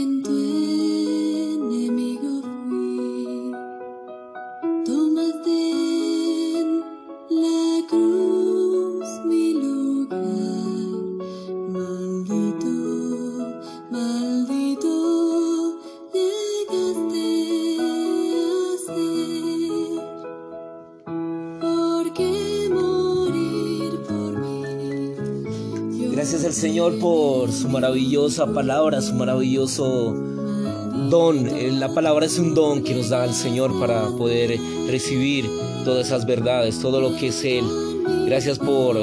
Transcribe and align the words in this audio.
quien 0.00 0.22
tu 0.22 0.32
enemigo 1.58 2.40
fui. 2.68 3.52
Tomaste 4.86 5.60
la 7.28 7.86
cruz 7.86 9.08
mi 9.26 9.46
lugar, 9.54 10.88
maldito, 11.74 12.74
maldito, 13.90 14.94
llegaste 16.14 17.26
a 17.80 18.76
ser. 18.86 20.00
¿Por 21.60 22.04
Gracias 26.20 26.44
al 26.44 26.52
Señor 26.52 26.98
por 26.98 27.50
su 27.50 27.66
maravillosa 27.70 28.46
palabra, 28.52 29.00
su 29.00 29.14
maravilloso 29.14 30.12
don. 31.08 31.46
Eh, 31.46 31.70
La 31.72 31.94
palabra 31.94 32.26
es 32.26 32.38
un 32.38 32.54
don 32.54 32.82
que 32.82 32.94
nos 32.94 33.08
da 33.08 33.24
el 33.24 33.32
Señor 33.32 33.80
para 33.80 34.06
poder 34.18 34.60
recibir 34.86 35.46
todas 35.82 36.08
esas 36.08 36.26
verdades, 36.26 36.78
todo 36.78 37.00
lo 37.00 37.16
que 37.16 37.28
es 37.28 37.42
Él. 37.42 37.64
Gracias 38.26 38.58
por 38.58 38.98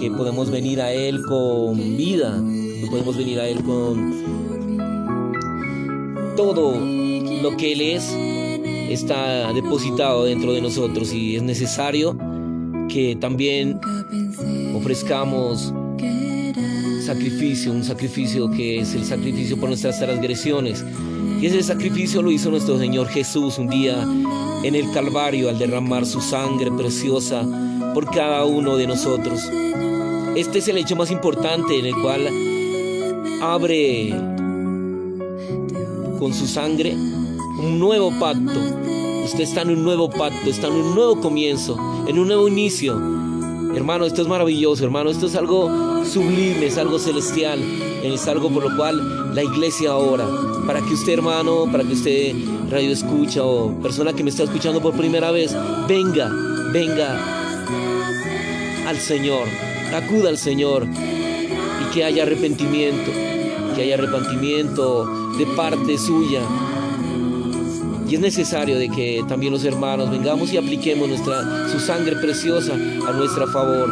que 0.00 0.10
podemos 0.10 0.50
venir 0.50 0.80
a 0.80 0.90
Él 0.90 1.20
con 1.28 1.98
vida, 1.98 2.42
podemos 2.88 3.14
venir 3.14 3.40
a 3.40 3.46
Él 3.46 3.62
con 3.62 4.24
todo 6.34 6.80
lo 7.42 7.56
que 7.58 7.72
Él 7.74 7.82
es, 7.82 8.10
está 8.90 9.52
depositado 9.52 10.24
dentro 10.24 10.54
de 10.54 10.62
nosotros 10.62 11.12
y 11.12 11.36
es 11.36 11.42
necesario 11.42 12.16
que 12.88 13.18
también 13.20 13.78
ofrezcamos 14.74 15.74
sacrificio, 17.04 17.72
un 17.72 17.84
sacrificio 17.84 18.50
que 18.50 18.80
es 18.80 18.94
el 18.94 19.04
sacrificio 19.04 19.58
por 19.58 19.68
nuestras 19.68 19.98
transgresiones. 19.98 20.84
Y 21.40 21.46
ese 21.46 21.62
sacrificio 21.62 22.22
lo 22.22 22.30
hizo 22.30 22.50
nuestro 22.50 22.78
Señor 22.78 23.08
Jesús 23.08 23.58
un 23.58 23.68
día 23.68 24.02
en 24.62 24.74
el 24.74 24.90
Calvario 24.92 25.50
al 25.50 25.58
derramar 25.58 26.06
su 26.06 26.20
sangre 26.20 26.72
preciosa 26.72 27.46
por 27.92 28.10
cada 28.10 28.44
uno 28.44 28.76
de 28.76 28.86
nosotros. 28.86 29.50
Este 30.34 30.58
es 30.58 30.68
el 30.68 30.78
hecho 30.78 30.96
más 30.96 31.10
importante 31.10 31.78
en 31.78 31.86
el 31.86 31.94
cual 31.94 32.28
abre 33.42 34.10
con 36.18 36.32
su 36.32 36.46
sangre 36.46 36.94
un 36.94 37.78
nuevo 37.78 38.10
pacto. 38.18 38.58
Usted 39.24 39.40
está 39.40 39.62
en 39.62 39.70
un 39.70 39.84
nuevo 39.84 40.10
pacto, 40.10 40.50
está 40.50 40.68
en 40.68 40.74
un 40.74 40.94
nuevo 40.94 41.20
comienzo, 41.20 41.78
en 42.08 42.18
un 42.18 42.26
nuevo 42.26 42.48
inicio. 42.48 43.23
Hermano, 43.74 44.04
esto 44.04 44.22
es 44.22 44.28
maravilloso, 44.28 44.84
hermano, 44.84 45.10
esto 45.10 45.26
es 45.26 45.34
algo 45.34 46.04
sublime, 46.04 46.66
es 46.66 46.78
algo 46.78 46.98
celestial, 46.98 47.60
es 48.02 48.28
algo 48.28 48.48
por 48.50 48.70
lo 48.70 48.76
cual 48.76 49.34
la 49.34 49.42
iglesia 49.42 49.96
ora. 49.96 50.26
Para 50.66 50.80
que 50.80 50.94
usted, 50.94 51.14
hermano, 51.14 51.66
para 51.70 51.82
que 51.84 51.92
usted, 51.92 52.34
radio 52.70 52.90
escucha 52.90 53.42
o 53.44 53.72
persona 53.82 54.12
que 54.12 54.22
me 54.22 54.30
está 54.30 54.44
escuchando 54.44 54.80
por 54.80 54.94
primera 54.94 55.30
vez, 55.30 55.54
venga, 55.88 56.30
venga 56.72 57.44
al 58.86 58.96
Señor, 58.98 59.46
acuda 59.92 60.28
al 60.28 60.38
Señor. 60.38 60.86
Y 60.86 61.92
que 61.92 62.04
haya 62.04 62.22
arrepentimiento, 62.22 63.10
que 63.74 63.82
haya 63.82 63.94
arrepentimiento 63.94 65.06
de 65.36 65.46
parte 65.46 65.98
suya. 65.98 66.42
Es 68.14 68.20
necesario 68.20 68.78
de 68.78 68.88
que 68.88 69.24
también 69.26 69.52
los 69.52 69.64
hermanos 69.64 70.08
vengamos 70.08 70.52
y 70.52 70.56
apliquemos 70.56 71.08
nuestra, 71.08 71.68
su 71.68 71.80
sangre 71.80 72.14
preciosa 72.14 72.72
a 72.72 73.12
nuestro 73.12 73.48
favor. 73.48 73.90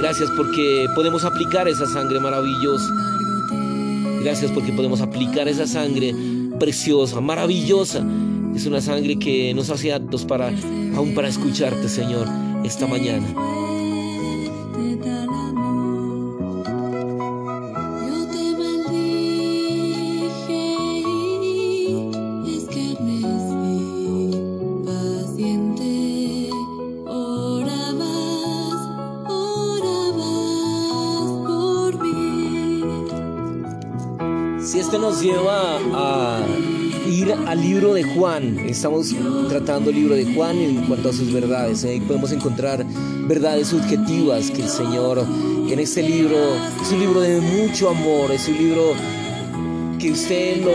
Gracias 0.00 0.28
porque 0.36 0.88
podemos 0.96 1.24
aplicar 1.24 1.68
esa 1.68 1.86
sangre 1.86 2.18
maravillosa. 2.18 2.92
Gracias 4.24 4.50
porque 4.50 4.72
podemos 4.72 5.00
aplicar 5.00 5.46
esa 5.46 5.68
sangre 5.68 6.12
preciosa, 6.58 7.20
maravillosa. 7.20 8.04
Es 8.56 8.66
una 8.66 8.80
sangre 8.80 9.16
que 9.20 9.54
nos 9.54 9.70
hace 9.70 9.92
aptos 9.92 10.24
para, 10.24 10.48
aún 10.96 11.14
para 11.14 11.28
escucharte, 11.28 11.88
Señor, 11.88 12.26
esta 12.64 12.88
mañana. 12.88 13.24
Si 34.70 34.78
este 34.78 35.00
nos 35.00 35.20
lleva 35.20 35.78
a 35.94 36.46
ir 37.10 37.32
al 37.32 37.60
libro 37.60 37.92
de 37.92 38.04
Juan, 38.04 38.56
estamos 38.60 39.12
tratando 39.48 39.90
el 39.90 39.96
libro 39.96 40.14
de 40.14 40.32
Juan 40.32 40.58
en 40.58 40.86
cuanto 40.86 41.08
a 41.08 41.12
sus 41.12 41.32
verdades. 41.32 41.82
Ahí 41.82 42.00
podemos 42.00 42.30
encontrar 42.30 42.86
verdades 43.26 43.66
subjetivas 43.66 44.48
que 44.52 44.62
el 44.62 44.68
Señor 44.68 45.26
en 45.68 45.76
este 45.76 46.04
libro 46.04 46.36
es 46.80 46.92
un 46.92 47.00
libro 47.00 47.20
de 47.20 47.40
mucho 47.40 47.88
amor, 47.88 48.30
es 48.30 48.46
un 48.46 48.58
libro 48.58 48.92
que 49.98 50.12
usted 50.12 50.64
lo 50.64 50.70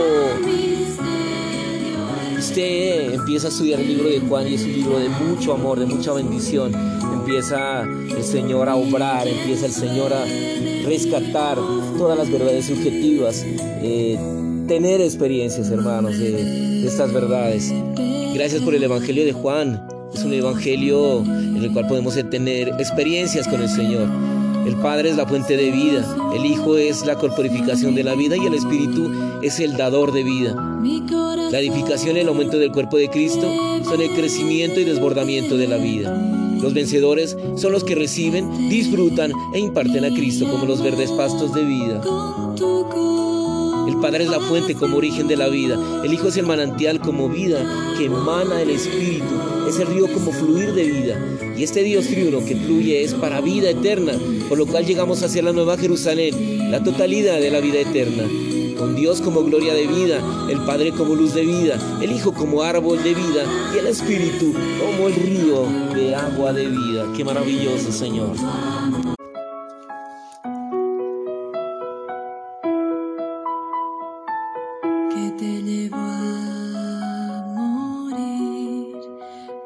usted 2.38 3.14
empieza 3.14 3.46
a 3.46 3.50
estudiar 3.50 3.80
el 3.80 3.88
libro 3.88 4.10
de 4.10 4.20
Juan 4.20 4.46
y 4.46 4.56
es 4.56 4.64
un 4.64 4.72
libro 4.72 4.98
de 4.98 5.08
mucho 5.08 5.54
amor, 5.54 5.80
de 5.80 5.86
mucha 5.86 6.12
bendición. 6.12 6.70
Empieza 7.14 7.84
el 7.84 8.22
Señor 8.22 8.68
a 8.68 8.76
obrar, 8.76 9.26
empieza 9.26 9.64
el 9.64 9.72
Señor 9.72 10.12
a 10.12 10.22
rescatar 10.84 11.56
todas 11.96 12.18
las 12.18 12.30
verdades 12.30 12.66
subjetivas, 12.66 13.44
eh, 13.82 14.18
tener 14.68 15.00
experiencias, 15.00 15.70
hermanos, 15.70 16.18
de, 16.18 16.32
de 16.32 16.86
estas 16.86 17.12
verdades. 17.12 17.72
Gracias 18.34 18.62
por 18.62 18.74
el 18.74 18.82
Evangelio 18.82 19.24
de 19.24 19.32
Juan. 19.32 19.86
Es 20.14 20.24
un 20.24 20.32
evangelio 20.32 21.20
en 21.20 21.62
el 21.62 21.72
cual 21.72 21.88
podemos 21.88 22.14
tener 22.30 22.68
experiencias 22.78 23.46
con 23.48 23.60
el 23.60 23.68
Señor. 23.68 24.08
El 24.66 24.76
Padre 24.76 25.10
es 25.10 25.16
la 25.16 25.26
fuente 25.26 25.56
de 25.56 25.70
vida, 25.70 26.32
el 26.34 26.44
Hijo 26.44 26.76
es 26.76 27.06
la 27.06 27.16
corporificación 27.16 27.94
de 27.94 28.02
la 28.02 28.14
vida 28.14 28.36
y 28.36 28.46
el 28.46 28.54
Espíritu 28.54 29.12
es 29.42 29.60
el 29.60 29.76
dador 29.76 30.12
de 30.12 30.24
vida. 30.24 30.54
La 31.50 31.60
edificación 31.60 32.16
y 32.16 32.20
el 32.20 32.28
aumento 32.28 32.58
del 32.58 32.72
cuerpo 32.72 32.96
de 32.96 33.08
Cristo 33.08 33.48
son 33.84 34.00
el 34.00 34.10
crecimiento 34.10 34.80
y 34.80 34.84
desbordamiento 34.84 35.56
de 35.56 35.68
la 35.68 35.76
vida. 35.76 36.45
Los 36.60 36.74
vencedores 36.74 37.36
son 37.56 37.72
los 37.72 37.84
que 37.84 37.94
reciben, 37.94 38.68
disfrutan 38.68 39.32
e 39.54 39.60
imparten 39.60 40.04
a 40.04 40.14
Cristo 40.14 40.48
como 40.50 40.66
los 40.66 40.82
verdes 40.82 41.10
pastos 41.12 41.54
de 41.54 41.64
vida. 41.64 42.02
El 43.86 43.96
Padre 43.98 44.24
es 44.24 44.30
la 44.30 44.40
fuente 44.40 44.74
como 44.74 44.96
origen 44.96 45.28
de 45.28 45.36
la 45.36 45.48
vida. 45.48 45.78
El 46.04 46.12
Hijo 46.12 46.28
es 46.28 46.36
el 46.36 46.46
manantial 46.46 47.00
como 47.00 47.28
vida 47.28 47.94
que 47.96 48.06
emana 48.06 48.56
del 48.56 48.70
Espíritu. 48.70 49.24
Es 49.68 49.78
el 49.78 49.86
río 49.86 50.06
como 50.12 50.32
fluir 50.32 50.72
de 50.72 50.84
vida. 50.84 51.36
Y 51.56 51.62
este 51.62 51.82
Dios 51.82 52.06
triuno 52.06 52.44
que 52.44 52.56
fluye 52.56 53.02
es 53.02 53.14
para 53.14 53.40
vida 53.40 53.70
eterna, 53.70 54.12
por 54.48 54.58
lo 54.58 54.66
cual 54.66 54.84
llegamos 54.84 55.22
hacia 55.22 55.42
la 55.42 55.52
nueva 55.52 55.78
Jerusalén, 55.78 56.70
la 56.70 56.82
totalidad 56.82 57.40
de 57.40 57.50
la 57.50 57.60
vida 57.60 57.80
eterna. 57.80 58.24
Con 58.76 58.94
Dios 58.94 59.22
como 59.22 59.42
gloria 59.42 59.72
de 59.72 59.86
vida, 59.86 60.22
el 60.50 60.60
Padre 60.60 60.92
como 60.92 61.14
luz 61.14 61.32
de 61.32 61.42
vida, 61.42 61.78
el 62.02 62.12
Hijo 62.12 62.32
como 62.34 62.62
árbol 62.62 63.02
de 63.02 63.14
vida 63.14 63.44
y 63.74 63.78
el 63.78 63.86
Espíritu 63.86 64.52
como 64.78 65.08
el 65.08 65.14
río 65.14 65.66
de 65.94 66.14
agua 66.14 66.52
de 66.52 66.66
vida. 66.66 67.06
Qué 67.16 67.24
maravilloso, 67.24 67.90
Señor. 67.90 68.36
que 75.14 75.30
te 75.38 75.62
llevó 75.62 75.96
a 75.96 77.44
morir 77.56 78.96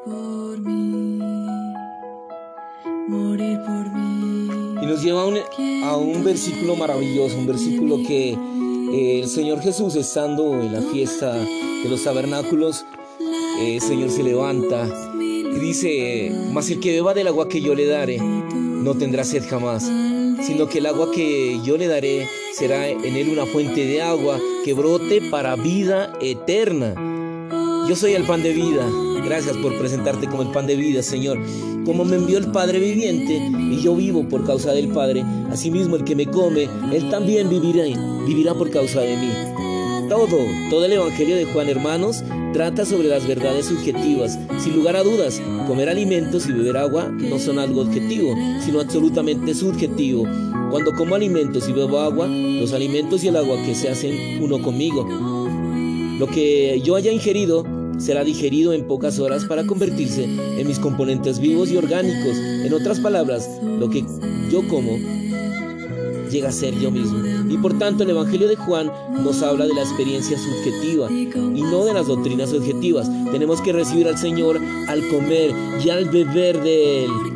por 0.05 0.59
mí, 0.59 1.19
morir 3.09 3.59
por 3.65 3.91
mí. 3.93 4.49
Y 4.81 4.85
nos 4.85 5.03
lleva 5.03 5.23
a 5.23 5.25
un, 5.25 5.37
a 5.83 5.97
un 5.97 6.23
versículo 6.23 6.77
maravilloso, 6.77 7.37
un 7.37 7.47
versículo 7.47 7.97
que 8.07 8.37
el 8.93 9.27
Señor 9.27 9.61
Jesús, 9.61 9.95
estando 9.95 10.59
en 10.59 10.73
la 10.73 10.81
fiesta 10.81 11.33
de 11.33 11.89
los 11.89 12.03
tabernáculos, 12.03 12.85
el 13.59 13.79
Señor 13.79 14.09
se 14.09 14.23
levanta 14.23 14.87
y 15.19 15.59
dice, 15.59 16.31
mas 16.51 16.69
el 16.69 16.79
que 16.79 16.91
beba 16.91 17.13
del 17.13 17.27
agua 17.27 17.47
que 17.47 17.61
yo 17.61 17.73
le 17.73 17.85
daré, 17.85 18.17
no 18.19 18.93
tendrá 18.95 19.23
sed 19.23 19.43
jamás, 19.49 19.83
sino 20.45 20.67
que 20.67 20.79
el 20.79 20.87
agua 20.87 21.11
que 21.11 21.59
yo 21.63 21.77
le 21.77 21.87
daré 21.87 22.27
será 22.53 22.89
en 22.89 23.15
él 23.15 23.29
una 23.29 23.45
fuente 23.45 23.85
de 23.85 24.01
agua 24.01 24.39
que 24.65 24.73
brote 24.73 25.21
para 25.29 25.55
vida 25.55 26.11
eterna. 26.19 26.93
Yo 27.87 27.95
soy 27.95 28.13
el 28.13 28.25
pan 28.25 28.43
de 28.43 28.53
vida. 28.53 28.89
Gracias 29.23 29.55
por 29.57 29.77
presentarte 29.77 30.27
como 30.27 30.41
el 30.43 30.51
pan 30.51 30.67
de 30.67 30.75
vida, 30.75 31.03
Señor. 31.03 31.39
Como 31.85 32.05
me 32.05 32.15
envió 32.15 32.37
el 32.37 32.51
Padre 32.51 32.79
viviente 32.79 33.37
y 33.37 33.81
yo 33.81 33.95
vivo 33.95 34.27
por 34.27 34.45
causa 34.45 34.71
del 34.71 34.89
Padre, 34.89 35.23
asimismo 35.51 35.95
el 35.95 36.03
que 36.03 36.15
me 36.15 36.25
come, 36.25 36.67
él 36.91 37.09
también 37.09 37.49
vivirá, 37.49 37.83
vivirá 38.25 38.53
por 38.53 38.69
causa 38.69 39.01
de 39.01 39.15
mí. 39.17 39.31
Todo, 40.09 40.37
todo 40.69 40.85
el 40.85 40.93
Evangelio 40.93 41.35
de 41.37 41.45
Juan, 41.45 41.69
hermanos, 41.69 42.23
trata 42.53 42.85
sobre 42.85 43.07
las 43.07 43.25
verdades 43.27 43.67
subjetivas. 43.67 44.37
Sin 44.59 44.75
lugar 44.75 44.95
a 44.95 45.03
dudas, 45.03 45.41
comer 45.67 45.87
alimentos 45.87 46.47
y 46.47 46.51
beber 46.51 46.77
agua 46.77 47.09
no 47.09 47.39
son 47.39 47.59
algo 47.59 47.81
objetivo, 47.81 48.35
sino 48.63 48.81
absolutamente 48.81 49.53
subjetivo. 49.53 50.27
Cuando 50.69 50.93
como 50.93 51.15
alimentos 51.15 51.69
y 51.69 51.73
bebo 51.73 51.99
agua, 51.99 52.27
los 52.27 52.73
alimentos 52.73 53.23
y 53.23 53.29
el 53.29 53.37
agua 53.37 53.55
que 53.65 53.73
se 53.73 53.89
hacen 53.89 54.43
uno 54.43 54.61
conmigo. 54.61 55.07
Lo 56.19 56.27
que 56.27 56.81
yo 56.83 56.95
haya 56.95 57.11
ingerido 57.11 57.65
será 57.97 58.23
digerido 58.23 58.73
en 58.73 58.87
pocas 58.87 59.19
horas 59.19 59.45
para 59.45 59.65
convertirse 59.65 60.23
en 60.23 60.67
mis 60.67 60.79
componentes 60.79 61.39
vivos 61.39 61.71
y 61.71 61.77
orgánicos. 61.77 62.37
En 62.37 62.73
otras 62.73 62.99
palabras, 62.99 63.49
lo 63.63 63.89
que 63.89 64.05
yo 64.51 64.67
como 64.67 64.97
llega 66.31 66.49
a 66.49 66.51
ser 66.51 66.73
yo 66.79 66.91
mismo. 66.91 67.19
Y 67.49 67.57
por 67.57 67.77
tanto 67.77 68.03
el 68.03 68.09
Evangelio 68.09 68.47
de 68.47 68.55
Juan 68.55 68.91
nos 69.23 69.43
habla 69.43 69.67
de 69.67 69.73
la 69.73 69.81
experiencia 69.81 70.37
subjetiva 70.37 71.11
y 71.11 71.61
no 71.61 71.85
de 71.85 71.93
las 71.93 72.07
doctrinas 72.07 72.53
objetivas. 72.53 73.09
Tenemos 73.31 73.61
que 73.61 73.73
recibir 73.73 74.07
al 74.07 74.17
Señor 74.17 74.59
al 74.87 75.07
comer 75.09 75.51
y 75.83 75.89
al 75.89 76.05
beber 76.05 76.61
de 76.63 77.05
Él. 77.05 77.30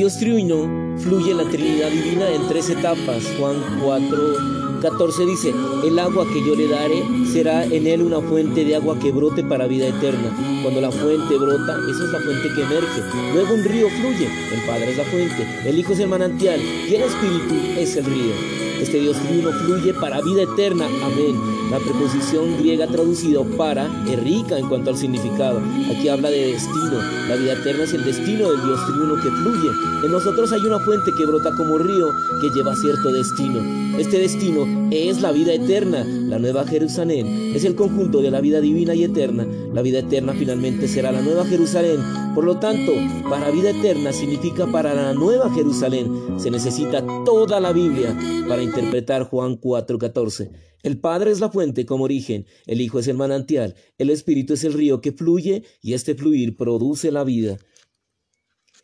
Dios 0.00 0.16
triuno 0.16 0.96
fluye 0.96 1.34
la 1.34 1.44
Trinidad 1.44 1.90
Divina 1.90 2.26
en 2.30 2.48
tres 2.48 2.70
etapas. 2.70 3.22
Juan 3.38 3.56
4, 3.82 4.80
14 4.80 5.26
dice, 5.26 5.52
el 5.84 5.98
agua 5.98 6.26
que 6.32 6.42
yo 6.42 6.56
le 6.56 6.68
daré 6.68 7.04
será 7.30 7.66
en 7.66 7.86
él 7.86 8.00
una 8.00 8.22
fuente 8.22 8.64
de 8.64 8.76
agua 8.76 8.98
que 8.98 9.12
brote 9.12 9.44
para 9.44 9.66
vida 9.66 9.88
eterna. 9.88 10.34
Cuando 10.62 10.80
la 10.80 10.90
fuente 10.90 11.36
brota, 11.36 11.76
esa 11.90 12.04
es 12.04 12.10
la 12.12 12.20
fuente 12.20 12.48
que 12.56 12.62
emerge. 12.62 13.02
Luego 13.34 13.52
un 13.52 13.62
río 13.62 13.90
fluye, 13.90 14.30
el 14.54 14.66
Padre 14.66 14.92
es 14.92 14.96
la 14.96 15.04
fuente, 15.04 15.46
el 15.66 15.78
Hijo 15.78 15.92
es 15.92 15.98
el 15.98 16.08
manantial 16.08 16.58
y 16.58 16.94
el 16.94 17.02
Espíritu 17.02 17.54
es 17.76 17.94
el 17.98 18.06
río. 18.06 18.34
Este 18.80 19.00
Dios 19.00 19.18
triuno 19.18 19.52
fluye 19.52 19.92
para 19.92 20.22
vida 20.22 20.44
eterna. 20.44 20.86
Amén. 21.04 21.59
La 21.70 21.78
preposición 21.78 22.58
griega 22.58 22.88
traducida 22.88 23.44
para 23.56 23.86
es 24.04 24.20
rica 24.20 24.58
en 24.58 24.68
cuanto 24.68 24.90
al 24.90 24.96
significado. 24.96 25.60
Aquí 25.88 26.08
habla 26.08 26.28
de 26.28 26.48
destino. 26.48 26.98
La 27.28 27.36
vida 27.36 27.52
eterna 27.52 27.84
es 27.84 27.92
el 27.94 28.04
destino 28.04 28.50
del 28.50 28.60
Dios 28.60 28.80
triuno 28.86 29.14
que 29.22 29.30
fluye. 29.30 29.70
En 30.04 30.10
nosotros 30.10 30.50
hay 30.52 30.66
una 30.66 30.80
fuente 30.80 31.14
que 31.14 31.26
brota 31.26 31.54
como 31.54 31.78
río 31.78 32.08
que 32.40 32.50
lleva 32.50 32.74
cierto 32.74 33.12
destino. 33.12 33.60
Este 34.00 34.18
destino 34.18 34.88
es 34.90 35.20
la 35.20 35.30
vida 35.30 35.52
eterna. 35.52 36.02
La 36.04 36.38
nueva 36.38 36.66
Jerusalén 36.66 37.52
es 37.54 37.66
el 37.66 37.74
conjunto 37.74 38.22
de 38.22 38.30
la 38.30 38.40
vida 38.40 38.62
divina 38.62 38.94
y 38.94 39.04
eterna. 39.04 39.46
La 39.74 39.82
vida 39.82 39.98
eterna 39.98 40.32
finalmente 40.32 40.88
será 40.88 41.12
la 41.12 41.20
nueva 41.20 41.44
Jerusalén. 41.44 42.00
Por 42.34 42.44
lo 42.44 42.58
tanto, 42.58 42.92
para 43.28 43.50
vida 43.50 43.68
eterna 43.68 44.14
significa 44.14 44.66
para 44.66 44.94
la 44.94 45.12
nueva 45.12 45.52
Jerusalén. 45.52 46.10
Se 46.38 46.50
necesita 46.50 47.04
toda 47.26 47.60
la 47.60 47.74
Biblia 47.74 48.18
para 48.48 48.62
interpretar 48.62 49.24
Juan 49.24 49.60
4:14. 49.60 50.50
El 50.82 50.98
Padre 50.98 51.30
es 51.30 51.40
la 51.40 51.50
fuente 51.50 51.84
como 51.84 52.04
origen, 52.04 52.46
el 52.66 52.80
Hijo 52.80 53.00
es 53.00 53.06
el 53.06 53.18
manantial, 53.18 53.74
el 53.98 54.08
Espíritu 54.08 54.54
es 54.54 54.64
el 54.64 54.72
río 54.72 55.02
que 55.02 55.12
fluye 55.12 55.62
y 55.82 55.92
este 55.92 56.14
fluir 56.14 56.56
produce 56.56 57.12
la 57.12 57.22
vida. 57.22 57.58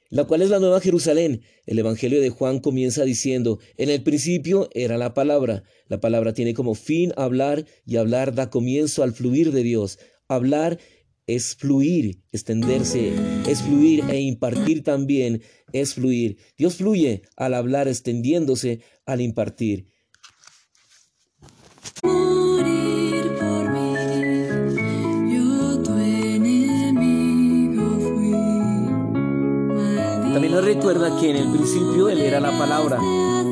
La 0.08 0.25
cual 0.25 0.43
es 0.43 0.50
la 0.50 0.61
nueva 0.61 0.81
Jerusalén. 0.81 1.43
El 1.67 1.79
Evangelio 1.79 2.20
de 2.20 2.31
Juan 2.31 2.61
comienza 2.61 3.05
diciendo, 3.05 3.58
en 3.76 3.91
el 3.91 4.03
principio 4.03 4.69
era 4.73 4.99
la 4.99 5.14
palabra. 5.14 5.64
La 5.88 6.00
palabra 6.00 6.32
tiene 6.32 6.55
como 6.55 6.75
fin 6.75 7.12
hablar 7.17 7.67
y 7.85 7.97
hablar 7.97 8.35
da 8.35 8.49
comienzo 8.49 9.03
al 9.03 9.12
fluir 9.12 9.53
de 9.53 9.62
Dios. 9.64 9.99
Hablar 10.29 10.79
es 11.26 11.56
fluir, 11.56 12.20
extenderse, 12.31 13.12
es 13.49 13.62
fluir 13.62 14.05
e 14.08 14.20
impartir 14.20 14.85
también 14.85 15.43
es 15.73 15.94
fluir. 15.94 16.38
Dios 16.56 16.76
fluye 16.76 17.23
al 17.37 17.55
hablar 17.55 17.88
extendiéndose, 17.88 18.81
al 19.05 19.20
impartir. 19.20 19.88
También 30.37 30.53
nos 30.53 30.67
recuerda 30.67 31.19
que 31.19 31.31
en 31.31 31.37
el 31.37 31.49
principio 31.50 32.11
Él 32.11 32.21
era 32.21 32.41
la 32.41 32.50
palabra. 32.59 32.99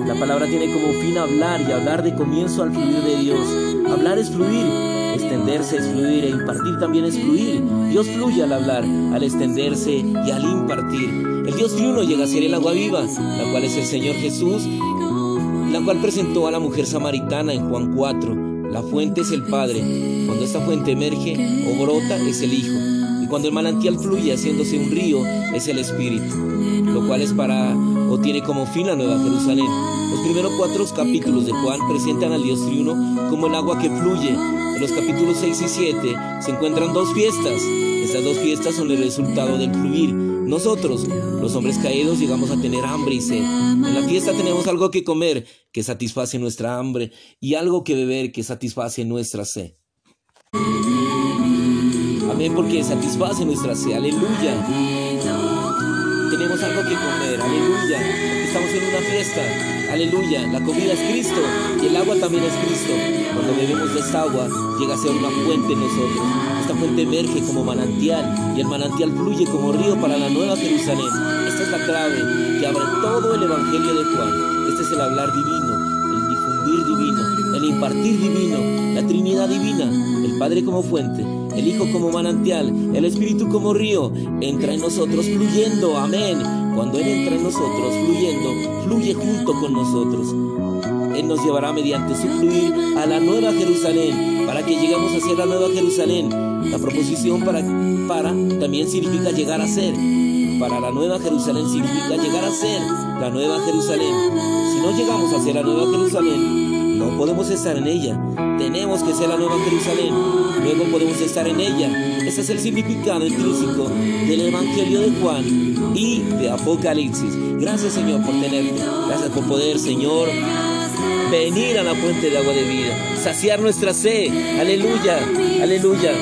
La 0.06 0.14
palabra 0.20 0.46
tiene 0.46 0.70
como 0.70 0.92
fin 1.00 1.16
hablar 1.16 1.62
y 1.62 1.72
hablar 1.72 2.02
de 2.02 2.14
comienzo 2.14 2.62
al 2.62 2.72
fluir 2.72 3.02
de 3.02 3.16
Dios. 3.20 3.48
Hablar 3.90 4.18
es 4.18 4.28
fluir, 4.28 4.66
extenderse 5.14 5.78
es 5.78 5.86
fluir 5.86 6.24
e 6.24 6.28
impartir 6.28 6.78
también 6.78 7.06
es 7.06 7.18
fluir. 7.18 7.62
Dios 7.88 8.06
fluye 8.08 8.42
al 8.42 8.52
hablar, 8.52 8.84
al 8.84 9.22
extenderse 9.22 9.92
y 9.92 10.30
al 10.30 10.44
impartir. 10.44 11.08
El 11.46 11.56
Dios 11.56 11.74
triuno 11.74 12.02
llega 12.02 12.24
a 12.24 12.28
ser 12.28 12.42
el 12.42 12.52
agua 12.52 12.72
viva, 12.72 13.00
la 13.00 13.50
cual 13.50 13.64
es 13.64 13.78
el 13.78 13.86
Señor 13.86 14.16
Jesús, 14.16 14.68
la 15.72 15.80
cual 15.82 16.02
presentó 16.02 16.48
a 16.48 16.50
la 16.50 16.58
mujer 16.58 16.84
samaritana 16.84 17.54
en 17.54 17.66
Juan 17.66 17.94
4. 17.96 18.70
La 18.70 18.82
fuente 18.82 19.22
es 19.22 19.30
el 19.30 19.44
Padre. 19.44 19.80
Cuando 20.26 20.44
esta 20.44 20.60
fuente 20.60 20.92
emerge 20.92 21.64
o 21.66 21.82
brota 21.82 22.18
es 22.18 22.42
el 22.42 22.52
Hijo. 22.52 23.03
Cuando 23.34 23.48
el 23.48 23.54
manantial 23.54 23.98
fluye 23.98 24.32
haciéndose 24.32 24.78
un 24.78 24.92
río 24.92 25.26
es 25.52 25.66
el 25.66 25.80
Espíritu, 25.80 26.36
lo 26.84 27.04
cual 27.04 27.20
es 27.20 27.32
para 27.32 27.76
o 28.08 28.16
tiene 28.20 28.44
como 28.44 28.64
fin 28.64 28.86
la 28.86 28.94
Nueva 28.94 29.18
Jerusalén. 29.18 29.66
Los 30.12 30.20
primeros 30.20 30.52
cuatro 30.56 30.84
capítulos 30.94 31.44
de 31.44 31.50
Juan 31.50 31.80
presentan 31.88 32.30
al 32.30 32.44
Dios 32.44 32.64
triuno 32.64 32.94
como 33.30 33.48
el 33.48 33.56
agua 33.56 33.76
que 33.80 33.90
fluye. 33.90 34.28
En 34.28 34.80
los 34.80 34.92
capítulos 34.92 35.38
6 35.40 35.62
y 35.62 35.68
7 35.68 36.16
se 36.42 36.50
encuentran 36.52 36.92
dos 36.92 37.12
fiestas. 37.12 37.60
Estas 38.04 38.22
dos 38.22 38.38
fiestas 38.38 38.76
son 38.76 38.88
el 38.92 38.98
resultado 38.98 39.58
del 39.58 39.72
fluir. 39.72 40.14
Nosotros, 40.14 41.04
los 41.08 41.56
hombres 41.56 41.78
caídos, 41.78 42.20
llegamos 42.20 42.52
a 42.52 42.60
tener 42.60 42.84
hambre 42.84 43.16
y 43.16 43.20
sed. 43.20 43.42
En 43.42 43.94
la 43.94 44.08
fiesta 44.08 44.30
tenemos 44.30 44.68
algo 44.68 44.92
que 44.92 45.02
comer 45.02 45.44
que 45.72 45.82
satisface 45.82 46.38
nuestra 46.38 46.78
hambre 46.78 47.10
y 47.40 47.56
algo 47.56 47.82
que 47.82 47.96
beber 47.96 48.30
que 48.30 48.44
satisface 48.44 49.04
nuestra 49.04 49.44
sed. 49.44 49.72
Amén, 52.30 52.52
porque 52.54 52.82
satisface 52.82 53.44
nuestra 53.44 53.74
sed. 53.74 53.92
Aleluya. 53.92 54.66
Tenemos 56.30 56.62
algo 56.62 56.82
que 56.82 56.94
comer. 56.94 57.40
Aleluya. 57.40 58.00
Estamos 58.46 58.70
en 58.70 58.84
una 58.88 58.98
fiesta. 58.98 59.40
Aleluya. 59.92 60.46
La 60.52 60.60
comida 60.60 60.92
es 60.92 61.00
Cristo 61.00 61.40
y 61.82 61.86
el 61.86 61.96
agua 61.96 62.16
también 62.20 62.44
es 62.44 62.52
Cristo. 62.64 62.92
Cuando 63.34 63.54
bebemos 63.54 63.94
de 63.94 64.00
esta 64.00 64.22
agua, 64.22 64.48
llega 64.80 64.94
a 64.94 64.98
ser 64.98 65.12
una 65.12 65.30
fuente 65.30 65.72
en 65.72 65.80
nosotros. 65.80 66.26
Esta 66.60 66.74
fuente 66.74 67.02
emerge 67.02 67.42
como 67.46 67.64
manantial 67.64 68.54
y 68.56 68.60
el 68.60 68.66
manantial 68.66 69.12
fluye 69.12 69.44
como 69.46 69.72
río 69.72 70.00
para 70.00 70.16
la 70.16 70.28
nueva 70.28 70.56
Jerusalén. 70.56 71.08
Esta 71.46 71.62
es 71.62 71.70
la 71.70 71.84
clave 71.84 72.58
que 72.58 72.66
abre 72.66 72.84
todo 73.02 73.34
el 73.34 73.42
Evangelio 73.42 73.94
de 73.94 74.04
Juan. 74.16 74.68
Este 74.70 74.82
es 74.82 74.90
el 74.92 75.00
hablar 75.00 75.32
divino, 75.32 76.23
difundir 76.44 76.84
divino, 76.86 77.56
el 77.56 77.64
impartir 77.64 78.20
divino, 78.20 78.94
la 78.94 79.06
Trinidad 79.06 79.48
divina, 79.48 79.90
el 80.24 80.38
Padre 80.38 80.64
como 80.64 80.82
fuente, 80.82 81.24
el 81.56 81.68
Hijo 81.68 81.86
como 81.92 82.10
manantial, 82.10 82.72
el 82.94 83.04
Espíritu 83.04 83.48
como 83.48 83.72
río, 83.72 84.12
entra 84.40 84.74
en 84.74 84.80
nosotros 84.80 85.26
fluyendo, 85.26 85.96
amén. 85.96 86.38
Cuando 86.74 86.98
Él 86.98 87.08
entra 87.08 87.36
en 87.36 87.42
nosotros 87.44 87.94
fluyendo, 88.04 88.82
fluye 88.84 89.14
junto 89.14 89.52
con 89.60 89.72
nosotros. 89.72 90.34
Él 91.16 91.28
nos 91.28 91.44
llevará 91.44 91.72
mediante 91.72 92.14
su 92.16 92.26
fluir 92.26 92.74
a 92.98 93.06
la 93.06 93.20
nueva 93.20 93.52
Jerusalén, 93.52 94.46
para 94.46 94.64
que 94.64 94.76
lleguemos 94.76 95.14
a 95.14 95.20
ser 95.20 95.38
la 95.38 95.46
nueva 95.46 95.68
Jerusalén. 95.72 96.70
La 96.70 96.78
proposición 96.78 97.44
para, 97.44 97.60
para 98.08 98.30
también 98.58 98.88
significa 98.88 99.30
llegar 99.30 99.60
a 99.60 99.68
ser. 99.68 99.94
Para 100.58 100.80
la 100.80 100.90
nueva 100.90 101.20
Jerusalén 101.20 101.68
significa 101.68 102.16
llegar 102.16 102.44
a 102.44 102.50
ser 102.50 102.80
la 103.20 103.30
nueva 103.30 103.60
Jerusalén. 103.64 104.63
No 104.84 104.90
llegamos 104.94 105.32
a 105.32 105.40
ser 105.42 105.54
la 105.54 105.62
nueva 105.62 105.90
Jerusalén, 105.90 106.98
no 106.98 107.16
podemos 107.16 107.48
estar 107.48 107.74
en 107.74 107.86
ella. 107.86 108.20
Tenemos 108.58 109.02
que 109.02 109.14
ser 109.14 109.30
la 109.30 109.38
nueva 109.38 109.56
Jerusalén. 109.64 110.14
Luego 110.62 110.84
podemos 110.92 111.18
estar 111.22 111.48
en 111.48 111.58
ella. 111.58 112.18
Ese 112.18 112.42
es 112.42 112.50
el 112.50 112.60
significado 112.60 113.26
intrínseco 113.26 113.88
del 113.88 114.42
Evangelio 114.42 115.00
de 115.00 115.10
Juan 115.22 115.94
y 115.94 116.18
de 116.20 116.50
Apocalipsis. 116.50 117.34
Gracias 117.58 117.94
Señor 117.94 118.22
por 118.24 118.38
tenerte. 118.38 118.82
Gracias 119.08 119.30
por 119.30 119.44
poder, 119.44 119.78
Señor, 119.78 120.28
venir 121.30 121.78
a 121.78 121.82
la 121.82 121.94
fuente 121.94 122.28
de 122.28 122.36
agua 122.36 122.52
de 122.52 122.64
vida. 122.64 123.16
Saciar 123.16 123.60
nuestra 123.60 123.94
sed. 123.94 124.60
Aleluya. 124.60 125.18
Aleluya. 125.62 126.12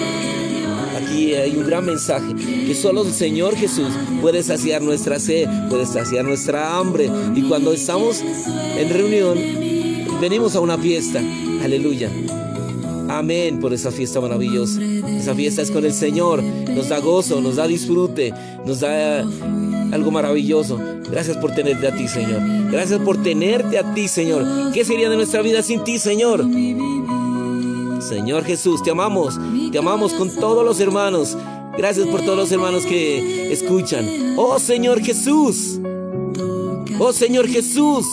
Aquí 1.12 1.34
hay 1.34 1.54
un 1.54 1.66
gran 1.66 1.84
mensaje, 1.84 2.34
que 2.34 2.74
solo 2.74 3.02
el 3.02 3.12
Señor 3.12 3.54
Jesús 3.54 3.90
puede 4.22 4.42
saciar 4.42 4.80
nuestra 4.80 5.20
sed, 5.20 5.46
puede 5.68 5.84
saciar 5.84 6.24
nuestra 6.24 6.78
hambre. 6.78 7.10
Y 7.36 7.42
cuando 7.42 7.74
estamos 7.74 8.22
en 8.22 8.88
reunión, 8.88 9.38
venimos 10.22 10.56
a 10.56 10.60
una 10.60 10.78
fiesta. 10.78 11.20
Aleluya. 11.62 12.10
Amén 13.10 13.60
por 13.60 13.74
esa 13.74 13.90
fiesta 13.90 14.22
maravillosa. 14.22 14.80
Esa 14.82 15.34
fiesta 15.34 15.60
es 15.60 15.70
con 15.70 15.84
el 15.84 15.92
Señor. 15.92 16.42
Nos 16.42 16.88
da 16.88 16.98
gozo, 17.00 17.42
nos 17.42 17.56
da 17.56 17.66
disfrute, 17.66 18.32
nos 18.64 18.80
da 18.80 19.20
algo 19.92 20.10
maravilloso. 20.10 20.80
Gracias 21.10 21.36
por 21.36 21.54
tenerte 21.54 21.88
a 21.88 21.94
ti, 21.94 22.08
Señor. 22.08 22.40
Gracias 22.70 22.98
por 23.00 23.22
tenerte 23.22 23.78
a 23.78 23.92
ti, 23.92 24.08
Señor. 24.08 24.72
¿Qué 24.72 24.82
sería 24.82 25.10
de 25.10 25.16
nuestra 25.16 25.42
vida 25.42 25.62
sin 25.62 25.84
ti, 25.84 25.98
Señor? 25.98 26.42
Señor 28.02 28.44
Jesús, 28.44 28.82
te 28.82 28.90
amamos. 28.90 29.38
Te 29.70 29.78
amamos 29.78 30.12
con 30.12 30.28
todos 30.34 30.64
los 30.64 30.80
hermanos 30.80 31.36
Gracias 31.76 32.06
por 32.06 32.20
todos 32.20 32.36
los 32.36 32.52
hermanos 32.52 32.84
que 32.84 33.50
escuchan. 33.50 34.34
Oh 34.36 34.58
Señor 34.58 35.02
Jesús. 35.02 35.80
Oh 36.98 37.12
Señor 37.12 37.48
Jesús. 37.48 38.06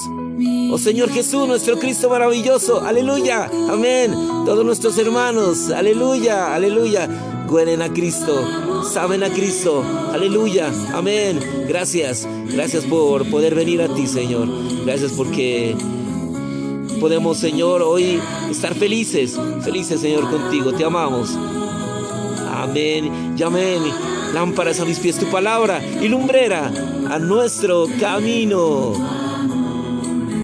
Oh 0.72 0.78
Señor 0.78 1.10
Jesús, 1.10 1.46
nuestro 1.46 1.78
Cristo 1.78 2.10
maravilloso. 2.10 2.82
Aleluya. 2.82 3.52
Amén. 3.70 4.14
Todos 4.46 4.64
nuestros 4.64 4.98
hermanos. 4.98 5.72
Aleluya. 5.72 6.56
Aleluya. 6.56 7.10
Huelen 7.50 7.82
a 7.82 7.92
Cristo. 7.92 8.84
Saben 8.86 9.24
a 9.24 9.30
Cristo. 9.30 9.84
Aleluya. 10.14 10.72
Amén. 10.94 11.40
Gracias. 11.68 12.26
Gracias 12.54 12.86
por 12.86 13.30
poder 13.30 13.56
venir 13.56 13.82
a 13.82 13.94
ti, 13.94 14.08
Señor. 14.08 14.48
Gracias 14.86 15.12
porque 15.12 15.76
podemos, 17.00 17.38
Señor, 17.38 17.82
hoy 17.82 18.20
estar 18.50 18.76
felices. 18.76 19.40
Felices, 19.62 20.02
Señor, 20.02 20.30
contigo. 20.30 20.74
Te 20.74 20.84
amamos. 20.84 21.38
Amén 22.52 23.36
y 23.38 23.44
amén. 23.44 23.82
Lámparas 24.34 24.80
a 24.80 24.86
mis 24.86 25.00
pies 25.00 25.18
tu 25.18 25.26
palabra 25.32 25.82
y 26.02 26.08
lumbrera 26.08 26.72
a 27.10 27.18
nuestro 27.18 27.88
camino. 28.00 29.19